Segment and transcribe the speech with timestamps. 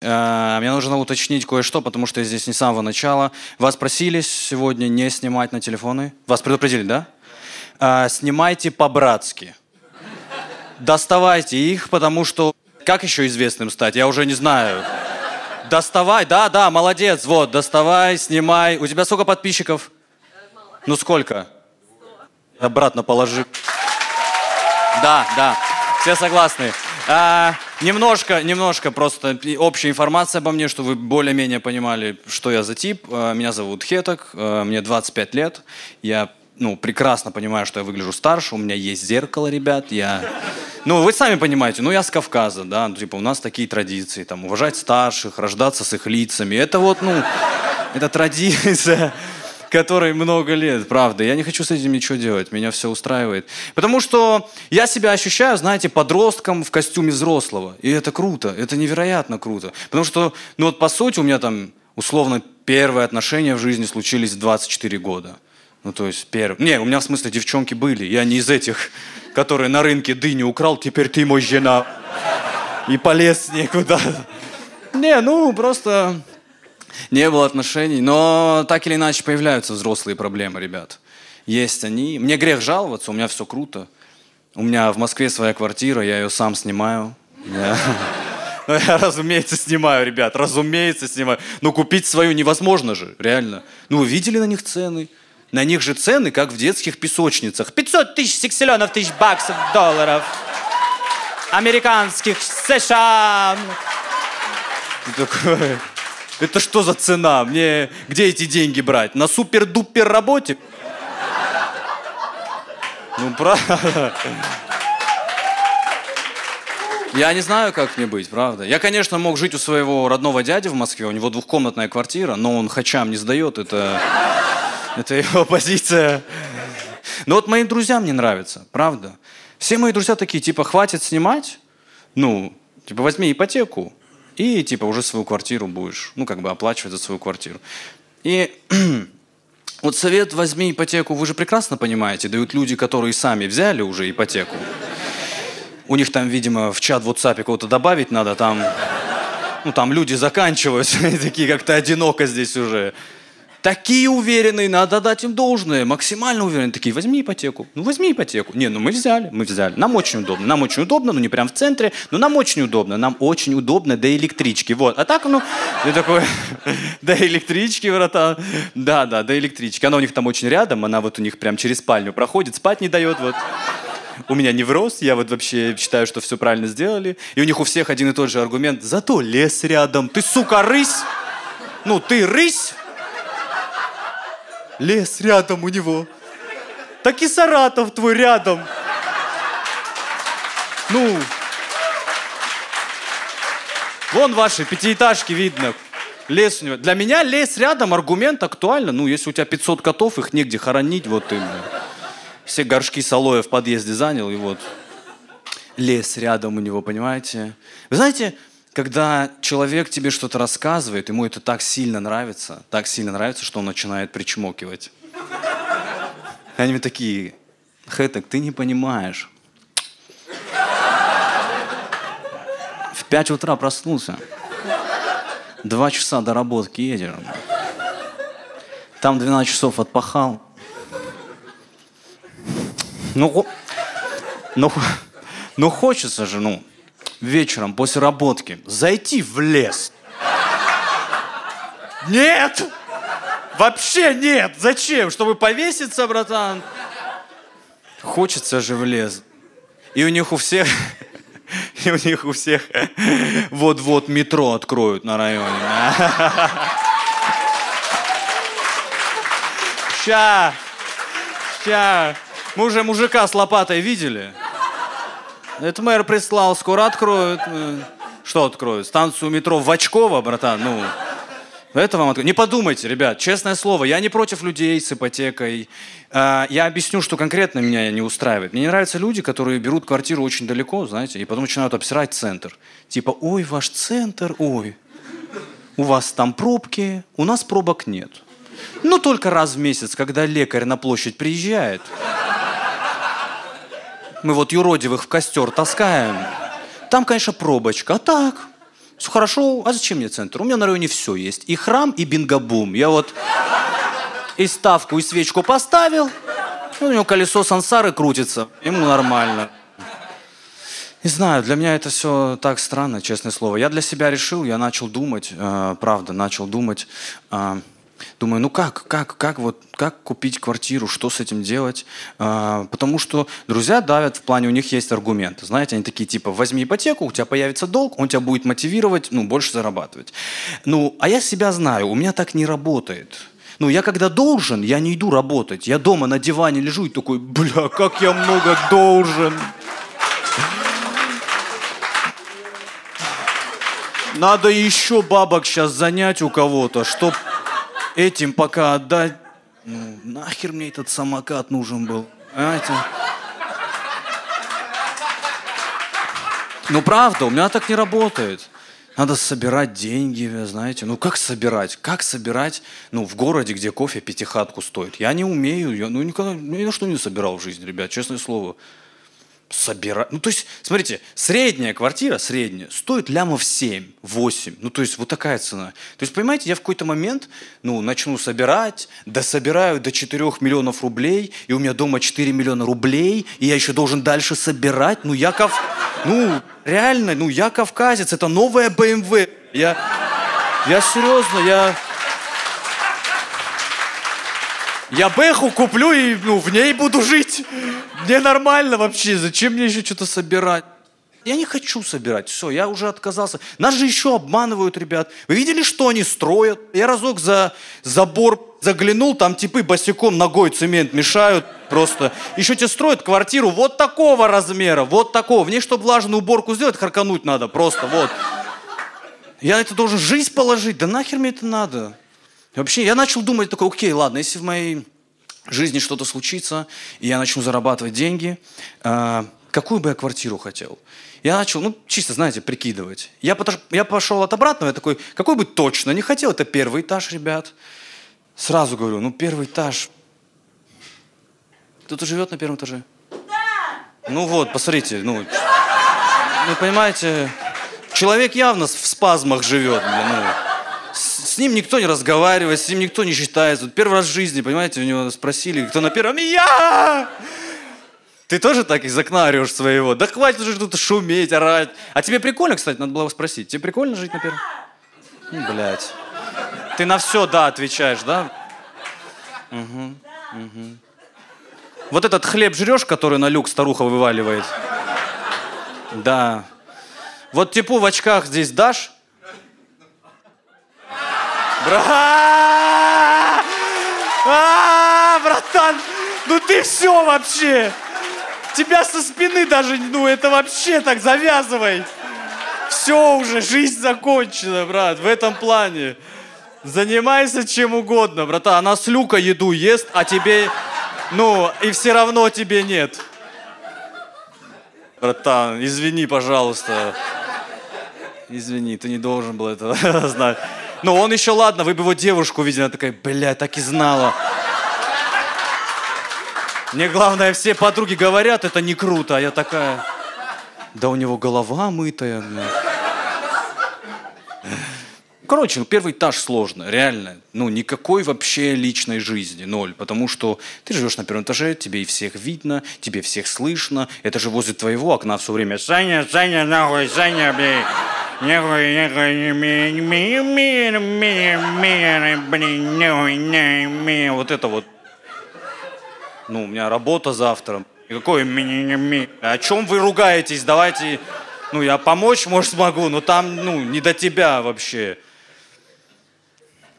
[0.00, 3.32] Э, Мне нужно уточнить кое-что, потому что я здесь не с самого начала.
[3.58, 6.12] Вас просили сегодня не снимать на телефоны?
[6.26, 7.06] Вас предупредили, да?
[7.80, 9.54] Э, Снимайте по-братски.
[10.78, 12.52] Доставайте их, потому что...
[12.86, 13.96] Как еще известным стать?
[13.96, 14.84] Я уже не знаю.
[15.68, 18.78] Доставай, да, да, молодец, вот, доставай, снимай.
[18.78, 19.90] У тебя сколько подписчиков?
[20.86, 21.46] Ну сколько?
[22.58, 23.44] Обратно положи.
[25.02, 25.56] Да, да,
[26.00, 26.72] все согласны.
[27.06, 32.74] А, немножко, немножко просто общая информация обо мне, чтобы вы более-менее понимали, что я за
[32.74, 33.06] тип.
[33.10, 35.62] А, меня зовут Хеток, а, мне 25 лет.
[36.02, 40.22] Я ну, прекрасно понимаю, что я выгляжу старше, у меня есть зеркало, ребят, я...
[40.84, 44.24] Ну, вы сами понимаете, ну, я с Кавказа, да, ну, типа, у нас такие традиции,
[44.24, 47.22] там, уважать старших, рождаться с их лицами, это вот, ну,
[47.94, 49.12] это традиция,
[49.68, 51.24] которой много лет, правда.
[51.24, 53.46] Я не хочу с этим ничего делать, меня все устраивает.
[53.74, 57.76] Потому что я себя ощущаю, знаете, подростком в костюме взрослого.
[57.82, 59.72] И это круто, это невероятно круто.
[59.84, 64.32] Потому что, ну вот по сути, у меня там, условно, первые отношения в жизни случились
[64.32, 65.36] в 24 года.
[65.84, 66.64] Ну, то есть, первые.
[66.64, 68.04] Не, у меня в смысле девчонки были.
[68.04, 68.90] Я не из этих,
[69.34, 71.86] которые на рынке дыню украл, теперь ты мой жена.
[72.88, 74.26] И полез куда-то.
[74.94, 76.20] Не, ну, просто
[77.10, 78.00] не было отношений.
[78.00, 81.00] Но так или иначе появляются взрослые проблемы, ребят.
[81.46, 82.18] Есть они.
[82.18, 83.88] Мне грех жаловаться, у меня все круто.
[84.54, 87.14] У меня в Москве своя квартира, я ее сам снимаю.
[87.44, 87.54] Ну,
[88.86, 91.38] я, разумеется, снимаю, ребят, разумеется, снимаю.
[91.60, 93.62] Но купить свою невозможно же, реально.
[93.88, 95.08] Ну, вы видели на них цены?
[95.50, 97.72] На них же цены, как в детских песочницах.
[97.72, 100.22] 500 тысяч секселенов, тысяч баксов, долларов.
[101.50, 103.56] Американских, США.
[105.06, 105.78] Ты такой,
[106.40, 107.44] это что за цена?
[107.44, 109.14] Мне где эти деньги брать?
[109.14, 110.56] На супер-дупер работе?
[113.18, 114.14] Ну, правда.
[117.14, 118.64] Я не знаю, как мне быть, правда.
[118.64, 122.56] Я, конечно, мог жить у своего родного дяди в Москве, у него двухкомнатная квартира, но
[122.56, 124.00] он хачам не сдает, это,
[124.96, 126.22] это его позиция.
[127.26, 129.16] Но вот моим друзьям не нравится, правда.
[129.58, 131.58] Все мои друзья такие, типа, хватит снимать,
[132.14, 132.54] ну,
[132.86, 133.92] типа, возьми ипотеку,
[134.38, 137.60] и, типа, уже свою квартиру будешь, ну, как бы оплачивать за свою квартиру.
[138.22, 138.50] И
[139.82, 144.56] вот совет «возьми ипотеку» вы же прекрасно понимаете, дают люди, которые сами взяли уже ипотеку.
[145.88, 148.62] У них там, видимо, в чат в WhatsApp кого-то добавить надо, там,
[149.64, 152.94] ну, там люди заканчиваются, такие как-то одиноко здесь уже.
[153.62, 156.70] Такие уверенные, надо дать им должное, максимально уверенные.
[156.70, 157.66] Такие, возьми ипотеку.
[157.74, 158.56] Ну, возьми ипотеку.
[158.56, 159.74] Не, ну мы взяли, мы взяли.
[159.76, 160.46] Нам очень удобно.
[160.46, 162.96] Нам очень удобно, но не прям в центре, но нам очень удобно.
[162.96, 164.74] Нам очень удобно до электрички.
[164.74, 164.96] Вот.
[164.96, 165.42] А так, ну,
[165.84, 166.22] я такой,
[167.02, 168.36] до электрички, братан.
[168.76, 169.84] Да, да, до электрички.
[169.84, 172.80] Она у них там очень рядом, она вот у них прям через спальню проходит, спать
[172.80, 173.34] не дает, вот.
[174.28, 177.16] У меня невроз, я вот вообще считаю, что все правильно сделали.
[177.34, 178.82] И у них у всех один и тот же аргумент.
[178.82, 180.08] Зато лес рядом.
[180.08, 180.96] Ты, сука, рысь?
[181.84, 182.74] Ну, ты рысь?
[184.78, 186.06] Лес рядом у него.
[187.02, 188.64] Так и Саратов твой рядом.
[190.90, 191.18] Ну,
[194.12, 195.74] вон ваши пятиэтажки видно.
[196.28, 196.76] Лес у него.
[196.76, 198.92] Для меня лес рядом аргумент актуально.
[198.92, 201.62] Ну, если у тебя 500 котов, их негде хоронить, вот именно.
[202.44, 204.58] Все горшки с алоэ в подъезде занял, и вот
[205.76, 207.54] лес рядом у него, понимаете?
[207.90, 208.34] Вы знаете,
[208.78, 213.64] когда человек тебе что-то рассказывает, ему это так сильно нравится, так сильно нравится, что он
[213.64, 214.92] начинает причмокивать.
[216.56, 217.34] Они такие,
[217.88, 219.32] Хэток, ты не понимаешь.
[222.94, 224.16] В 5 утра проснулся.
[225.64, 227.16] Два часа до работки едешь.
[229.00, 230.40] Там 12 часов отпахал.
[233.16, 233.44] Ну,
[234.54, 234.72] ну,
[235.56, 236.62] ну хочется же, ну,
[237.20, 239.92] вечером после работки зайти в лес.
[242.08, 242.62] Нет!
[243.58, 244.54] Вообще нет!
[244.58, 245.10] Зачем?
[245.10, 246.62] Чтобы повеситься, братан?
[248.02, 249.22] Хочется же в лес.
[249.94, 250.68] И у них у всех...
[251.84, 252.62] И у них у всех
[253.50, 255.48] вот-вот метро откроют на районе.
[260.04, 260.52] Ща!
[261.64, 262.14] Ща!
[262.56, 264.34] Мы уже мужика с лопатой видели.
[265.60, 267.40] Это мэр прислал, скоро откроют.
[267.46, 267.78] Э,
[268.22, 268.86] Что откроют?
[268.86, 270.82] Станцию метро Вачкова, братан, ну...
[271.74, 272.26] Это вам откроют.
[272.26, 275.68] Не подумайте, ребят, честное слово, я не против людей с ипотекой.
[276.10, 278.52] А, Я объясню, что конкретно меня не устраивает.
[278.52, 282.56] Мне не нравятся люди, которые берут квартиру очень далеко, знаете, и потом начинают обсирать центр.
[282.88, 284.76] Типа, ой, ваш центр, ой,
[285.76, 288.10] у вас там пробки, у нас пробок нет.
[288.82, 291.82] Ну, только раз в месяц, когда лекарь на площадь приезжает.
[294.22, 296.16] Мы вот юродивых в костер таскаем.
[296.90, 297.94] Там, конечно, пробочка.
[297.94, 298.34] А так,
[299.06, 300.42] хорошо, а зачем мне центр?
[300.42, 301.44] У меня на районе все есть.
[301.46, 302.74] И храм, и бингабум.
[302.74, 303.14] Я вот
[304.36, 306.10] и ставку, и свечку поставил,
[306.80, 309.50] у него колесо сансары крутится, ему нормально.
[311.04, 313.56] Не знаю, для меня это все так странно, честное слово.
[313.56, 316.86] Я для себя решил, я начал думать, э, правда, начал думать.
[317.30, 317.60] Э,
[318.20, 321.86] думаю, ну как, как, как вот, как купить квартиру, что с этим делать?
[322.18, 325.46] Э, потому что друзья давят в плане, у них есть аргументы.
[325.46, 329.24] Знаете, они такие типа, возьми ипотеку, у тебя появится долг, он тебя будет мотивировать, ну,
[329.24, 330.12] больше зарабатывать.
[330.64, 333.18] Ну, а я себя знаю, у меня так не работает.
[333.58, 335.66] Ну, я когда должен, я не иду работать.
[335.66, 339.34] Я дома на диване лежу и такой, бля, как я много должен.
[344.18, 347.14] Надо еще бабок сейчас занять у кого-то, чтоб
[347.98, 349.14] этим пока отдать.
[349.64, 352.06] Ну, нахер мне этот самокат нужен был.
[352.32, 352.72] Понимаете?
[356.70, 358.48] Ну, правда, у меня так не работает.
[358.96, 360.86] Надо собирать деньги, знаете.
[360.86, 361.76] Ну, как собирать?
[361.76, 362.62] Как собирать,
[362.92, 364.96] ну, в городе, где кофе пятихатку стоит?
[364.96, 365.76] Я не умею.
[365.76, 368.56] Я, ну, никогда, ни на что не собирал в жизни, ребят, честное слово
[369.50, 370.12] собирать.
[370.12, 374.56] Ну, то есть, смотрите, средняя квартира, средняя, стоит лямов 7, 8.
[374.60, 375.72] Ну, то есть, вот такая цена.
[375.96, 377.28] То есть, понимаете, я в какой-то момент,
[377.62, 383.26] ну, начну собирать, дособираю до 4 миллионов рублей, и у меня дома 4 миллиона рублей,
[383.38, 385.04] и я еще должен дальше собирать.
[385.04, 385.52] Ну, я кав...
[386.04, 389.30] Ну, реально, ну, я кавказец, это новая BMW.
[389.52, 389.76] Я,
[390.68, 391.87] я серьезно, я...
[394.90, 397.44] Я Бэху куплю и ну, в ней буду жить.
[398.04, 399.16] Мне нормально вообще.
[399.16, 400.64] Зачем мне еще что-то собирать?
[401.24, 402.28] Я не хочу собирать.
[402.30, 403.38] Все, я уже отказался.
[403.58, 405.10] Нас же еще обманывают, ребят.
[405.26, 406.58] Вы видели, что они строят?
[406.72, 412.12] Я разок за забор заглянул, там типы босиком ногой цемент мешают просто.
[412.36, 415.44] Еще тебе строят квартиру вот такого размера, вот такого.
[415.44, 418.10] В ней, чтобы влажную уборку сделать, харкануть надо просто, вот.
[419.40, 420.78] Я это должен жизнь положить.
[420.78, 421.96] Да нахер мне это надо?
[422.58, 424.86] Вообще, я начал думать такой, окей, ладно, если в моей
[425.46, 426.66] жизни что-то случится,
[427.00, 428.38] и я начну зарабатывать деньги,
[428.84, 430.78] э, какую бы я квартиру хотел?
[431.22, 433.10] Я начал, ну, чисто, знаете, прикидывать.
[433.20, 436.82] Я, потош, я пошел от обратного, я такой, какой бы точно не хотел, это первый
[436.82, 437.54] этаж, ребят.
[438.36, 439.90] Сразу говорю, ну, первый этаж.
[441.86, 442.82] Кто-то живет на первом этаже?
[443.10, 444.08] Да!
[444.08, 445.24] Ну вот, посмотрите, ну,
[446.48, 447.30] вы понимаете,
[447.94, 450.47] человек явно в спазмах живет, ну,
[451.38, 453.66] с ним никто не разговаривает, с ним никто не считается.
[453.66, 456.16] Вот первый раз в жизни, понимаете, у него спросили, кто на первом?
[456.16, 457.08] Я!
[458.26, 459.94] Ты тоже так из окна орешь своего?
[459.94, 461.68] Да хватит уже тут шуметь, орать.
[461.94, 463.46] А тебе прикольно, кстати, надо было спросить.
[463.46, 464.40] Тебе прикольно жить на первом?
[465.30, 465.92] Ну, блядь.
[466.76, 468.32] Ты на все «да» отвечаешь, да?
[469.52, 469.94] Угу,
[470.32, 470.76] угу.
[471.92, 474.44] Вот этот хлеб жрешь, который на люк старуха вываливает?
[475.92, 476.44] Да.
[477.32, 478.90] Вот типу в очках здесь дашь?
[484.26, 485.76] А, братан,
[486.26, 487.72] ну ты все вообще.
[488.54, 491.84] Тебя со спины даже, ну это вообще так завязывай.
[492.70, 495.96] Все уже, жизнь закончена, брат, в этом плане.
[496.64, 498.54] Занимайся чем угодно, братан.
[498.54, 500.50] Она с люка еду ест, а тебе,
[501.12, 502.98] ну, и все равно тебе нет.
[505.00, 506.94] Братан, извини, пожалуйста.
[508.28, 509.72] Извини, ты не должен был это
[510.08, 510.38] знать.
[510.82, 514.14] Но он еще, ладно, вы бы его девушку видели, она такая, бля, так и знала.
[516.72, 519.84] Мне главное, все подруги говорят, это не круто, а я такая,
[520.74, 522.22] да у него голова мытая.
[525.28, 527.18] Короче, ну, первый этаж сложно, реально.
[527.34, 529.74] Ну, никакой вообще личной жизни, ноль.
[529.74, 533.88] Потому что ты живешь на первом этаже, тебе и всех видно, тебе всех слышно.
[534.02, 535.58] Это же возле твоего окна все время.
[535.58, 537.66] Саня, Саня, нахуй, Саня, блядь.
[538.22, 538.74] Нахуй,
[542.78, 544.64] нахуй, Вот это вот.
[546.28, 547.64] Ну, у меня работа завтра.
[547.90, 550.42] И какой ми О чем вы ругаетесь?
[550.42, 550.98] Давайте,
[551.52, 554.96] ну, я помочь, может, смогу, но там, ну, не до тебя вообще.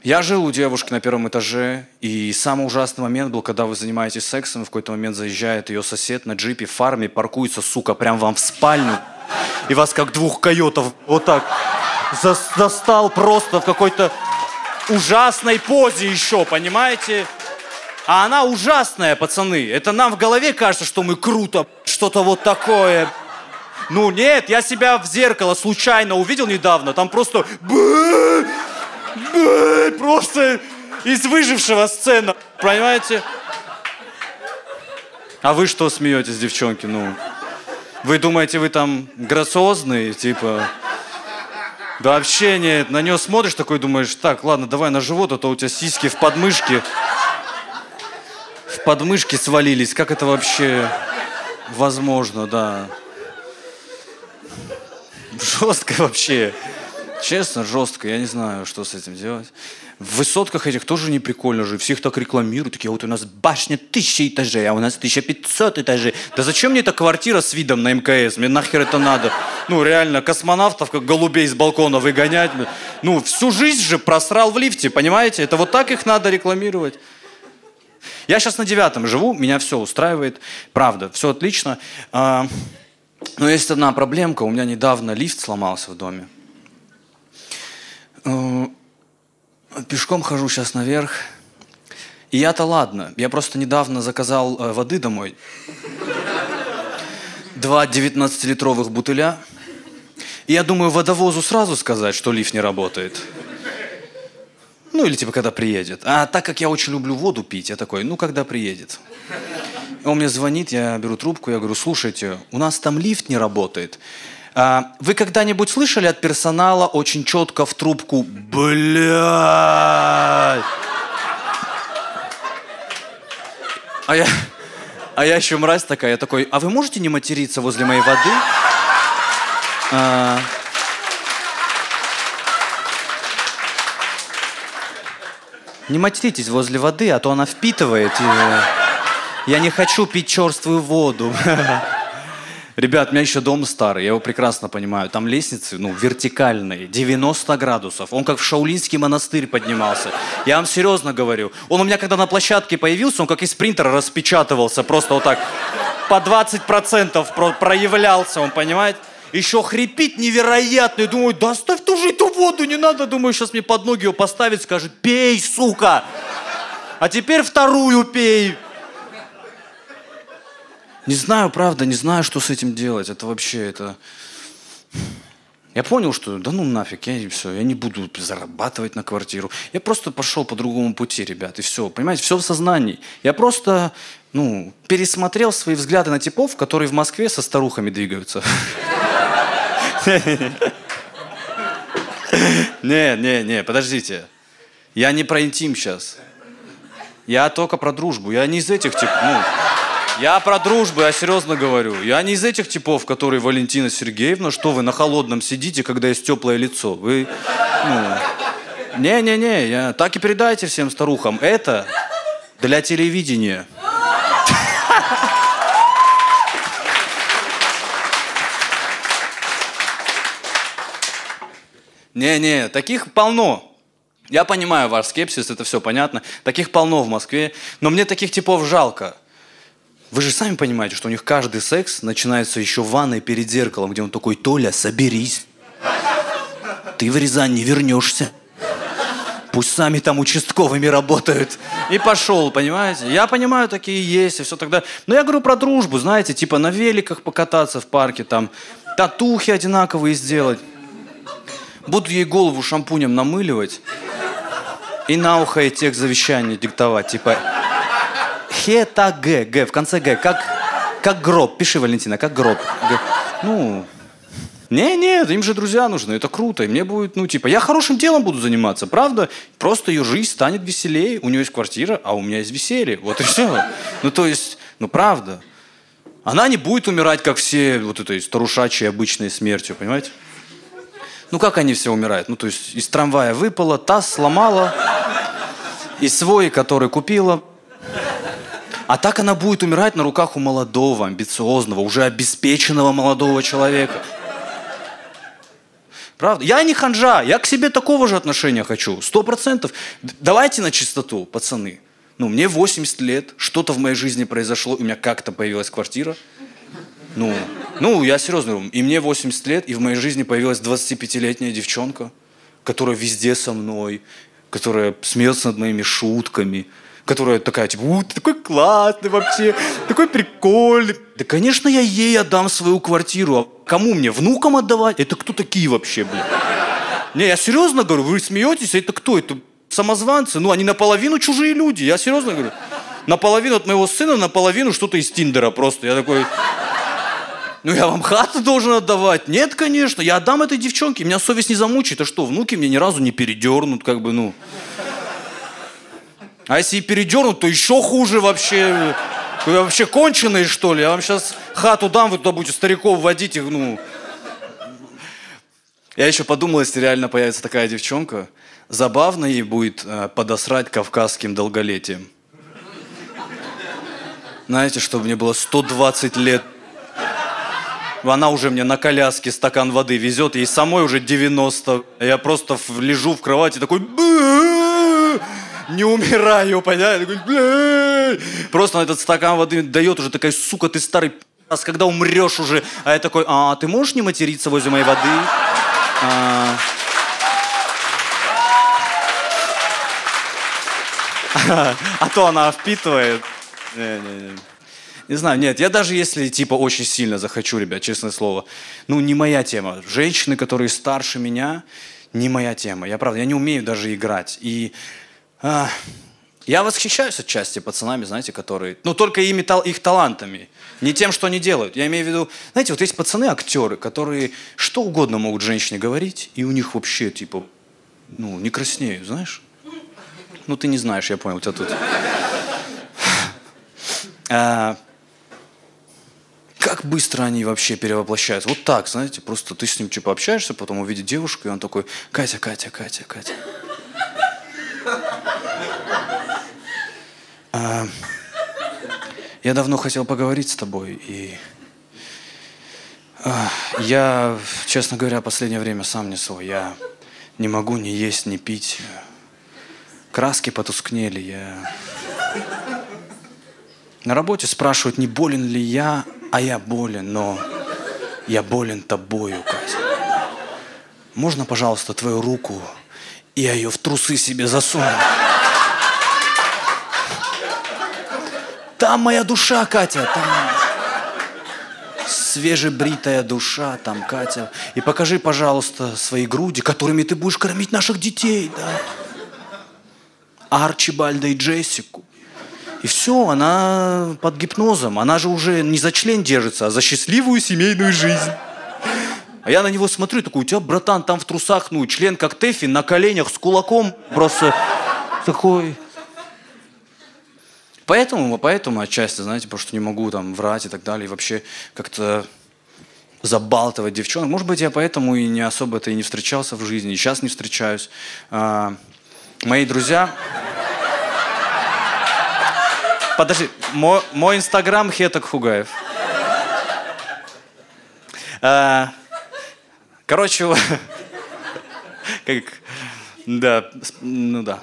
[0.01, 4.25] Я жил у девушки на первом этаже, и самый ужасный момент был, когда вы занимаетесь
[4.25, 8.17] сексом, и в какой-то момент заезжает ее сосед на джипе в фарме, паркуется, сука, прям
[8.17, 8.97] вам в спальню
[9.67, 11.43] и вас как двух койотов вот так
[12.55, 14.09] застал просто в какой-то
[14.87, 17.25] ужасной позе еще, понимаете?
[18.07, 19.69] А она ужасная, пацаны.
[19.69, 23.09] Это нам в голове кажется, что мы круто, что-то вот такое.
[23.89, 27.45] Ну нет, я себя в зеркало случайно увидел недавно, там просто...
[29.99, 30.61] Просто
[31.03, 33.21] из выжившего сцена, понимаете?
[35.41, 37.13] А вы что смеетесь, девчонки, ну?
[38.05, 40.63] Вы думаете, вы там грациозные, типа...
[41.99, 42.89] Да вообще нет.
[42.91, 46.07] На нее смотришь такой, думаешь, так, ладно, давай на живот, а то у тебя сиськи
[46.07, 46.81] в подмышке.
[48.67, 49.93] В подмышке свалились.
[49.93, 50.89] Как это вообще
[51.75, 52.87] возможно, да.
[55.41, 56.53] Жестко вообще.
[57.21, 58.07] Честно, жестко.
[58.07, 59.51] Я не знаю, что с этим делать.
[59.99, 61.77] В высотках этих тоже не прикольно же.
[61.77, 62.73] Всех так рекламируют.
[62.73, 66.13] Такие, вот у нас башня тысячи этажей, а у нас 1500 этажей.
[66.37, 68.37] Да зачем мне эта квартира с видом на МКС?
[68.37, 69.33] Мне нахер это надо?
[69.67, 72.51] Ну, реально, космонавтов, как голубей с балкона выгонять.
[73.01, 75.43] Ну, всю жизнь же просрал в лифте, понимаете?
[75.43, 76.97] Это вот так их надо рекламировать.
[78.29, 80.39] Я сейчас на девятом живу, меня все устраивает.
[80.71, 81.77] Правда, все отлично.
[82.13, 82.47] А,
[83.37, 84.43] но есть одна проблемка.
[84.43, 86.27] У меня недавно лифт сломался в доме.
[88.25, 88.67] Э,
[89.87, 91.11] пешком хожу сейчас наверх.
[92.31, 93.13] И я-то ладно.
[93.17, 95.35] Я просто недавно заказал э, воды домой.
[97.55, 99.37] Два 19-литровых бутыля.
[100.47, 103.21] И я думаю, водовозу сразу сказать, что лифт не работает.
[104.93, 106.01] Ну, или типа, когда приедет.
[106.03, 108.99] А так как я очень люблю воду пить, я такой, ну, когда приедет.
[110.03, 113.99] Он мне звонит, я беру трубку, я говорю, слушайте, у нас там лифт не работает.
[114.61, 119.15] А, вы когда-нибудь слышали от персонала очень четко в трубку «Блядь!»
[124.05, 124.27] А я,
[125.15, 128.29] а я еще мразь такая, я такой, а вы можете не материться возле моей воды?
[129.93, 130.37] А,
[135.87, 138.11] не материтесь возле воды, а то она впитывает.
[138.19, 141.33] И, я не хочу пить черствую воду.
[142.79, 145.09] Ребят, у меня еще дом старый, я его прекрасно понимаю.
[145.09, 148.13] Там лестницы, ну, вертикальные, 90 градусов.
[148.13, 150.11] Он как в Шаулинский монастырь поднимался.
[150.45, 151.51] Я вам серьезно говорю.
[151.67, 154.83] Он у меня, когда на площадке появился, он как из принтера распечатывался.
[154.83, 155.39] Просто вот так
[156.07, 158.99] по 20% проявлялся, он, понимаете?
[159.33, 161.01] Еще хрипит невероятно.
[161.01, 163.07] Я думаю, да оставь тоже эту воду, не надо.
[163.07, 166.05] Думаю, сейчас мне под ноги его поставить, скажет, пей, сука.
[166.99, 168.55] А теперь вторую пей.
[171.09, 173.09] Не знаю, правда, не знаю, что с этим делать.
[173.09, 173.97] Это вообще, это...
[175.73, 179.49] Я понял, что да ну нафиг, я все, я не буду зарабатывать на квартиру.
[179.73, 182.99] Я просто пошел по другому пути, ребят, и все, понимаете, все в сознании.
[183.23, 183.91] Я просто,
[184.33, 188.43] ну, пересмотрел свои взгляды на типов, которые в Москве со старухами двигаются.
[192.83, 194.27] Не, не, не, подождите.
[194.93, 196.17] Я не про интим сейчас.
[197.25, 198.29] Я только про дружбу.
[198.31, 199.41] Я не из этих типов, ну,
[200.21, 202.01] я про дружбу, я серьезно говорю.
[202.01, 206.25] Я не из этих типов, которые Валентина Сергеевна, что вы на холодном сидите, когда есть
[206.25, 206.93] теплое лицо.
[206.93, 207.27] Вы,
[207.85, 208.17] ну...
[208.97, 209.93] Не-не-не, я...
[209.93, 211.37] так и передайте всем старухам.
[211.41, 211.87] Это
[212.59, 213.65] для телевидения.
[222.13, 223.65] Не-не, таких полно.
[224.29, 226.21] Я понимаю ваш скепсис, это все понятно.
[226.43, 227.53] Таких полно в Москве.
[227.79, 229.15] Но мне таких типов жалко.
[230.11, 233.91] Вы же сами понимаете, что у них каждый секс начинается еще в ванной перед зеркалом,
[233.91, 235.45] где он такой, Толя, соберись.
[236.97, 238.31] Ты в Рязань не вернешься.
[239.51, 241.57] Пусть сами там участковыми работают.
[241.89, 243.11] И пошел, понимаете?
[243.11, 244.83] Я понимаю, такие есть и все тогда.
[245.07, 248.49] Но я говорю про дружбу, знаете, типа на великах покататься в парке, там,
[248.97, 250.59] татухи одинаковые сделать.
[251.87, 253.81] Буду ей голову шампунем намыливать
[255.07, 257.37] и на ухо ей текст завещания диктовать, типа,
[258.59, 259.45] Хета Г.
[259.45, 259.65] Г.
[259.65, 260.15] В конце Г.
[260.15, 260.43] Как,
[261.01, 261.57] как гроб.
[261.57, 262.57] Пиши, Валентина, как гроб.
[262.57, 262.99] Г.
[263.43, 263.85] Ну,
[264.69, 266.63] не, нет, им же друзья нужны, это круто.
[266.63, 269.29] И мне будет, ну, типа, я хорошим делом буду заниматься, правда?
[269.57, 271.19] Просто ее жизнь станет веселее.
[271.21, 272.99] У нее есть квартира, а у меня есть веселье.
[273.01, 273.63] Вот и все.
[274.03, 275.41] Ну, то есть, ну, правда.
[276.23, 280.11] Она не будет умирать, как все вот этой старушачьей обычной смертью, понимаете?
[281.31, 282.29] Ну, как они все умирают?
[282.29, 284.75] Ну, то есть, из трамвая выпала, таз сломала,
[285.99, 287.43] и свой, который купила,
[288.89, 294.01] а так она будет умирать на руках у молодого, амбициозного, уже обеспеченного молодого человека.
[296.17, 296.43] Правда?
[296.43, 299.73] Я не ханжа, я к себе такого же отношения хочу, сто процентов.
[300.01, 301.81] Давайте на чистоту, пацаны.
[302.17, 306.17] Ну, мне 80 лет, что-то в моей жизни произошло, у меня как-то появилась квартира.
[307.15, 307.31] Ну,
[307.79, 312.11] ну, я серьезно говорю, и мне 80 лет, и в моей жизни появилась 25-летняя девчонка,
[312.63, 314.01] которая везде со мной,
[314.49, 316.65] которая смеется над моими шутками,
[317.09, 319.55] которая такая, типа, у, ты такой классный вообще,
[319.87, 320.95] такой прикольный.
[321.17, 323.35] Да, конечно, я ей отдам свою квартиру.
[323.37, 324.99] А кому мне, внукам отдавать?
[324.99, 326.21] Это кто такие вообще, блин?
[327.15, 329.17] Не, я серьезно говорю, вы смеетесь, это кто?
[329.17, 329.39] Это
[329.69, 330.39] самозванцы?
[330.39, 332.51] Ну, они наполовину чужие люди, я серьезно говорю.
[333.07, 335.87] Наполовину от моего сына, наполовину что-то из Тиндера просто.
[335.87, 336.27] Я такой...
[337.63, 339.27] Ну, я вам хату должен отдавать.
[339.27, 342.01] Нет, конечно, я отдам этой девчонке, меня совесть не замучит.
[342.01, 344.35] А что, внуки мне ни разу не передернут, как бы, ну.
[346.49, 348.95] А если и передернут, то еще хуже вообще.
[349.45, 350.81] Вы вообще конченые, что ли?
[350.81, 353.79] Я вам сейчас хату дам, вы туда будете стариков водить их, ну.
[355.95, 358.29] Я еще подумал, если реально появится такая девчонка,
[358.67, 362.09] забавно ей будет э, подосрать кавказским долголетием.
[364.47, 366.41] Знаете, чтобы мне было 120 лет.
[368.01, 371.83] Она уже мне на коляске стакан воды везет, ей самой уже 90.
[371.99, 373.87] Я просто лежу в кровати такой...
[375.69, 376.61] Не умираю?
[376.61, 378.19] Такой,
[378.51, 381.13] Просто на этот стакан воды дает уже такая, сука, ты старый
[381.49, 382.63] раз, когда умрешь уже.
[382.83, 385.09] А я такой, а ты можешь не материться возле моей воды?
[386.01, 386.57] А,
[391.99, 393.21] а то она впитывает.
[393.75, 394.31] Не, не, не.
[395.09, 398.45] не знаю, нет, я даже если, типа, очень сильно захочу, ребят, честное слово,
[398.87, 399.83] ну, не моя тема.
[399.87, 401.63] Женщины, которые старше меня,
[402.13, 402.87] не моя тема.
[402.87, 404.39] Я, правда, я не умею даже играть.
[404.41, 404.73] И
[405.41, 408.77] я восхищаюсь отчасти пацанами, знаете, которые...
[408.83, 410.49] Ну, только ими, их талантами.
[410.81, 411.75] Не тем, что они делают.
[411.75, 412.29] Я имею в виду...
[412.53, 417.45] Знаете, вот есть пацаны-актеры, которые что угодно могут женщине говорить, и у них вообще, типа,
[418.17, 419.41] ну, не краснеют, знаешь?
[420.47, 421.69] Ну, ты не знаешь, я понял, тебя тут...
[424.31, 424.77] А,
[426.59, 428.49] как быстро они вообще перевоплощаются?
[428.49, 431.85] Вот так, знаете, просто ты с ним типа общаешься, потом увидит девушку, и он такой,
[432.11, 433.33] Катя, Катя, Катя, Катя.
[437.61, 437.85] А,
[439.43, 441.37] я давно хотел поговорить с тобой, и
[443.25, 443.49] а,
[443.79, 446.45] я, честно говоря, последнее время сам не свой.
[446.45, 446.73] Я
[447.37, 448.79] не могу ни есть, ни пить.
[450.11, 451.73] Краски потускнели, я...
[454.05, 457.37] На работе спрашивают, не болен ли я, а я болен, но
[458.25, 460.29] я болен тобою, Катя.
[461.13, 462.61] Можно, пожалуйста, твою руку,
[463.35, 464.85] и я ее в трусы себе засуну?
[468.79, 470.23] Там моя душа, Катя, там
[472.07, 474.51] свежебритая душа, там, Катя.
[474.75, 478.71] И покажи, пожалуйста, свои груди, которыми ты будешь кормить наших детей, да.
[480.49, 482.03] Арчибальда и Джессику.
[482.81, 484.97] И все, она под гипнозом.
[484.97, 488.31] Она же уже не за член держится, а за счастливую семейную жизнь.
[489.43, 492.35] А я на него смотрю, такой, у тебя, братан, там в трусах, ну, член как
[492.35, 494.55] Тэфи, на коленях с кулаком, просто
[495.25, 495.75] такой...
[497.89, 501.41] Поэтому, поэтому отчасти, знаете, потому что не могу там врать и так далее, и вообще
[501.73, 502.23] как-то
[503.23, 504.29] забалтывать девчонок.
[504.29, 507.29] Может быть, я поэтому и не особо-то и не встречался в жизни, и сейчас не
[507.29, 507.89] встречаюсь.
[508.29, 508.75] А,
[509.43, 510.13] мои друзья...
[513.17, 515.69] Подожди, мой, инстаграм Хеток Хугаев.
[518.43, 518.93] А,
[520.05, 520.45] короче,
[522.27, 522.43] как...
[523.25, 523.71] Да,
[524.01, 524.59] ну да.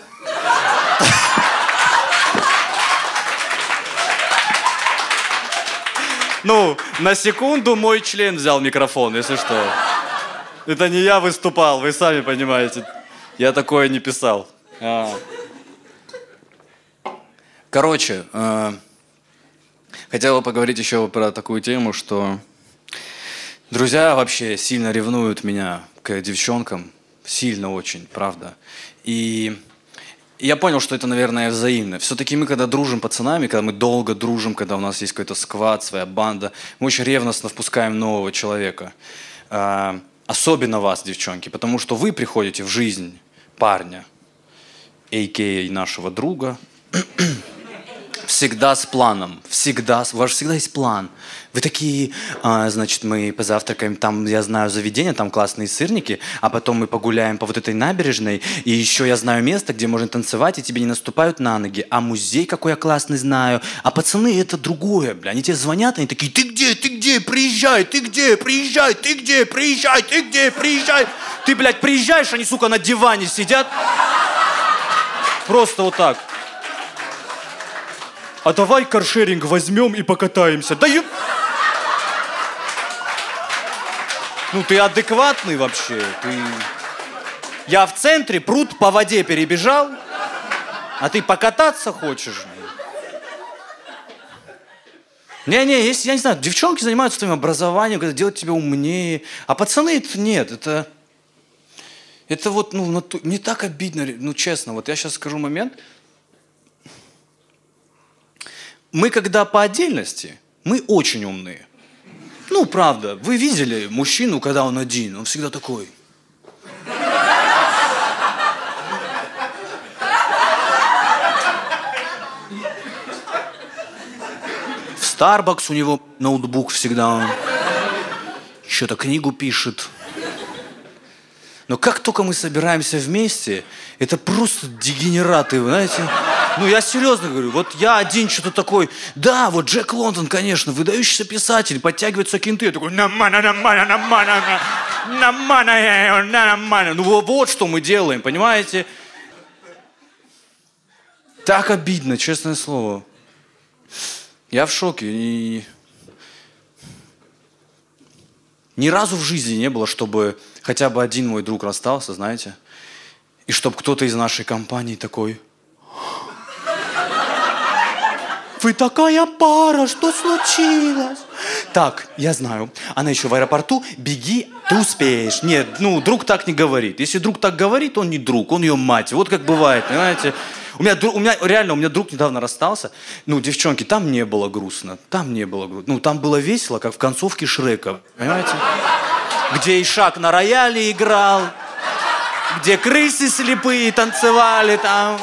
[6.46, 9.68] Ну, на секунду мой член взял микрофон, если что.
[10.66, 12.86] Это не я выступал, вы сами понимаете.
[13.36, 14.48] Я такое не писал.
[14.80, 15.12] А.
[17.68, 18.74] Короче, э,
[20.08, 22.38] хотел поговорить еще про такую тему, что
[23.72, 26.92] друзья вообще сильно ревнуют меня к девчонкам.
[27.24, 28.54] Сильно очень, правда.
[29.02, 29.58] И
[30.38, 31.98] я понял, что это, наверное, взаимно.
[31.98, 35.82] Все-таки мы, когда дружим пацанами, когда мы долго дружим, когда у нас есть какой-то сквад,
[35.82, 38.92] своя банда, мы очень ревностно впускаем нового человека.
[39.50, 43.18] А, особенно вас, девчонки, потому что вы приходите в жизнь
[43.56, 44.04] парня,
[45.10, 45.70] а.к.а.
[45.70, 46.58] нашего друга,
[48.26, 51.10] всегда с планом, всегда, у вас всегда есть план.
[51.52, 52.10] Вы такие,
[52.42, 57.38] а, значит, мы позавтракаем, там, я знаю, заведение, там классные сырники, а потом мы погуляем
[57.38, 60.86] по вот этой набережной, и еще я знаю место, где можно танцевать, и тебе не
[60.86, 65.42] наступают на ноги, а музей какой я классный знаю, а пацаны это другое, бля, они
[65.42, 70.02] тебе звонят, они такие, ты где, ты где, приезжай, ты где, приезжай, ты где, приезжай,
[70.02, 71.06] ты где, приезжай,
[71.46, 73.66] ты, блядь, приезжаешь, они, сука, на диване сидят,
[75.46, 76.18] просто вот так
[78.46, 80.76] а давай каршеринг возьмем и покатаемся.
[80.76, 81.02] Да ё...
[84.52, 86.00] Ну ты адекватный вообще.
[86.22, 86.32] Ты...
[87.66, 89.90] Я в центре, пруд по воде перебежал,
[91.00, 92.46] а ты покататься хочешь?
[95.46, 99.96] Не-не, если, я не знаю, девчонки занимаются твоим образованием, когда делают тебя умнее, а пацаны
[99.96, 100.86] это нет, это...
[102.28, 105.74] Это вот, ну, не так обидно, ну, честно, вот я сейчас скажу момент,
[108.96, 111.66] мы когда по отдельности, мы очень умные.
[112.48, 115.86] Ну, правда, вы видели мужчину, когда он один, он всегда такой.
[124.96, 127.30] В Starbucks у него ноутбук всегда.
[128.66, 129.90] Что-то книгу пишет.
[131.68, 133.62] Но как только мы собираемся вместе,
[133.98, 136.02] это просто дегенераты, знаете.
[136.58, 141.24] Ну, я серьезно говорю, вот я один что-то такой, да, вот Джек Лондон, конечно, выдающийся
[141.24, 144.60] писатель, подтягиваются кенты, я такой, намана, намана, намана,
[145.20, 146.94] намана, намана.
[146.94, 148.86] Ну, вот, вот что мы делаем, понимаете?
[151.44, 153.04] Так обидно, честное слово.
[154.50, 155.06] Я в шоке.
[155.06, 155.64] И...
[158.76, 162.56] Ни разу в жизни не было, чтобы хотя бы один мой друг расстался, знаете,
[163.46, 165.40] и чтобы кто-то из нашей компании такой,
[168.62, 171.18] вы такая пара, что случилось?
[171.72, 175.42] Так, я знаю, она еще в аэропорту, беги, ты успеешь.
[175.42, 177.00] Нет, ну, друг так не говорит.
[177.00, 179.12] Если друг так говорит, он не друг, он ее мать.
[179.12, 180.34] Вот как бывает, понимаете?
[180.78, 182.90] У меня, у меня реально, у меня друг недавно расстался.
[183.24, 184.98] Ну, девчонки, там не было грустно.
[185.08, 185.94] Там не было грустно.
[185.94, 188.00] Ну, там было весело, как в концовке Шрека.
[188.18, 188.50] Понимаете?
[189.54, 191.42] Где Ишак на рояле играл,
[192.60, 195.18] где крысы слепые танцевали там.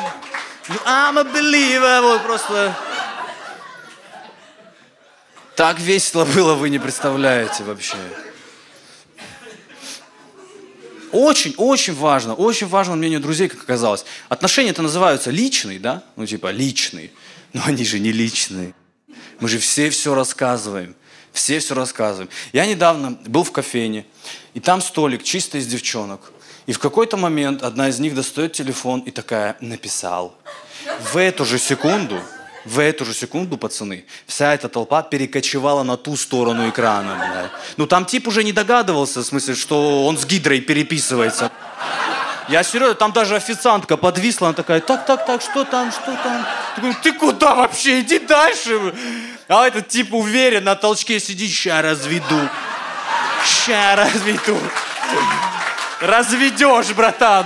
[0.86, 2.02] I'm a believer.
[2.02, 2.74] Вот просто...
[5.56, 7.98] Так весело было, вы не представляете вообще.
[11.12, 14.04] Очень, очень важно, очень важно мнение друзей, как оказалось.
[14.30, 16.04] Отношения это называются личные, да?
[16.16, 17.12] Ну, типа, личные.
[17.54, 18.74] Но они же не личные.
[19.39, 20.96] Мы же все все рассказываем.
[21.32, 22.30] Все все рассказываем.
[22.52, 24.06] Я недавно был в кофейне,
[24.54, 26.32] и там столик чисто из девчонок.
[26.66, 30.36] И в какой-то момент одна из них достает телефон и такая, написал.
[31.12, 32.22] В эту же секунду
[32.65, 37.15] в эту же секунду, пацаны, вся эта толпа перекочевала на ту сторону экрана.
[37.15, 37.52] Блядь.
[37.78, 41.52] Ну там тип уже не догадывался, в смысле, что он с гидрой переписывается.
[42.49, 46.45] Я серьезно, там даже официантка подвисла, она такая, так, так, так, что там, что там?
[46.76, 48.93] Такой, ты куда вообще, иди дальше.
[49.47, 52.49] А этот тип уверен, на толчке сидит, ща разведу.
[53.45, 54.58] Ща разведу.
[56.02, 57.45] Разведешь, братан.